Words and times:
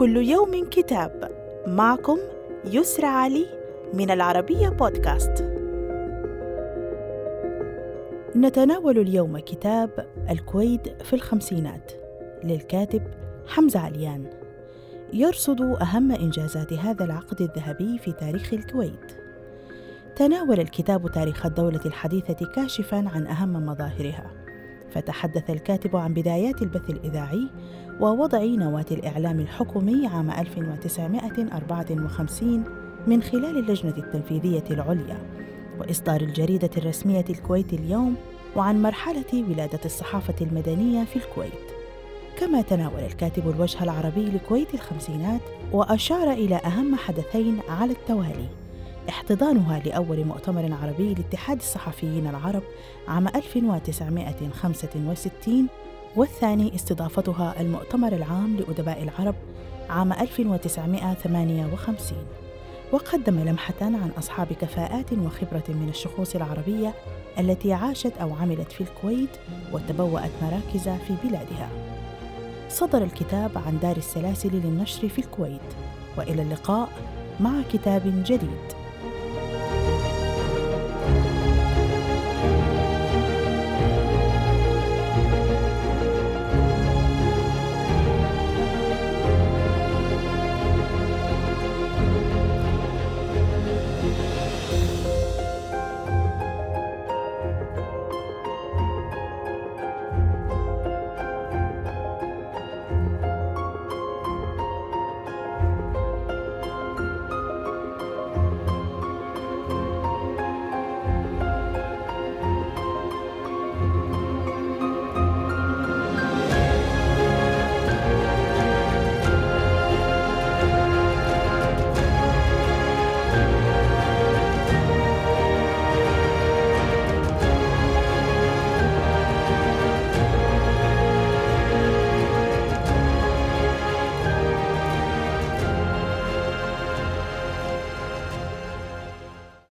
كل 0.00 0.16
يوم 0.16 0.68
كتاب 0.70 1.30
معكم 1.66 2.18
يسرى 2.64 3.06
علي 3.06 3.46
من 3.94 4.10
العربية 4.10 4.68
بودكاست. 4.68 5.44
نتناول 8.36 8.98
اليوم 8.98 9.38
كتاب 9.38 10.06
الكويت 10.30 11.02
في 11.02 11.12
الخمسينات 11.12 11.92
للكاتب 12.44 13.02
حمزة 13.46 13.80
عليان 13.80 14.30
يرصد 15.12 15.60
أهم 15.60 16.12
إنجازات 16.12 16.72
هذا 16.72 17.04
العقد 17.04 17.40
الذهبي 17.40 17.98
في 17.98 18.12
تاريخ 18.12 18.54
الكويت. 18.54 19.12
تناول 20.16 20.60
الكتاب 20.60 21.10
تاريخ 21.10 21.46
الدولة 21.46 21.80
الحديثة 21.86 22.46
كاشفا 22.54 23.08
عن 23.14 23.26
أهم 23.26 23.66
مظاهرها. 23.66 24.30
فتحدث 24.94 25.50
الكاتب 25.50 25.96
عن 25.96 26.14
بدايات 26.14 26.62
البث 26.62 26.90
الإذاعي 26.90 27.48
ووضع 28.00 28.44
نواة 28.44 28.86
الإعلام 28.90 29.40
الحكومي 29.40 30.06
عام 30.06 30.30
1954 30.30 32.64
من 33.06 33.22
خلال 33.22 33.58
اللجنة 33.58 33.94
التنفيذية 33.98 34.64
العليا 34.70 35.18
وإصدار 35.78 36.20
الجريدة 36.20 36.70
الرسمية 36.76 37.24
الكويت 37.30 37.72
اليوم 37.72 38.14
وعن 38.56 38.82
مرحلة 38.82 39.44
ولادة 39.50 39.80
الصحافة 39.84 40.34
المدنية 40.40 41.04
في 41.04 41.16
الكويت. 41.16 41.52
كما 42.38 42.62
تناول 42.62 43.00
الكاتب 43.00 43.48
الوجه 43.48 43.82
العربي 43.82 44.24
لكويت 44.24 44.74
الخمسينات 44.74 45.40
وأشار 45.72 46.32
إلى 46.32 46.56
أهم 46.56 46.96
حدثين 46.96 47.58
على 47.68 47.92
التوالي. 47.92 48.59
احتضانها 49.10 49.78
لأول 49.78 50.24
مؤتمر 50.24 50.76
عربي 50.82 51.14
لاتحاد 51.14 51.58
الصحفيين 51.58 52.26
العرب 52.26 52.62
عام 53.08 53.28
1965 53.28 55.66
والثاني 56.16 56.74
استضافتها 56.74 57.60
المؤتمر 57.60 58.12
العام 58.12 58.56
لأدباء 58.56 59.02
العرب 59.02 59.34
عام 59.90 60.12
1958 60.12 62.18
وقدم 62.92 63.40
لمحة 63.40 63.74
عن 63.80 64.10
أصحاب 64.18 64.52
كفاءات 64.52 65.12
وخبرة 65.12 65.64
من 65.68 65.88
الشخوص 65.88 66.34
العربية 66.34 66.94
التي 67.38 67.72
عاشت 67.72 68.12
أو 68.20 68.34
عملت 68.34 68.72
في 68.72 68.80
الكويت 68.80 69.30
وتبوأت 69.72 70.30
مراكز 70.42 70.88
في 70.88 71.14
بلادها. 71.24 71.68
صدر 72.68 73.02
الكتاب 73.02 73.58
عن 73.66 73.78
دار 73.78 73.96
السلاسل 73.96 74.50
للنشر 74.52 75.08
في 75.08 75.18
الكويت، 75.18 75.60
وإلى 76.18 76.42
اللقاء 76.42 76.88
مع 77.40 77.62
كتاب 77.72 78.22
جديد. 78.26 78.79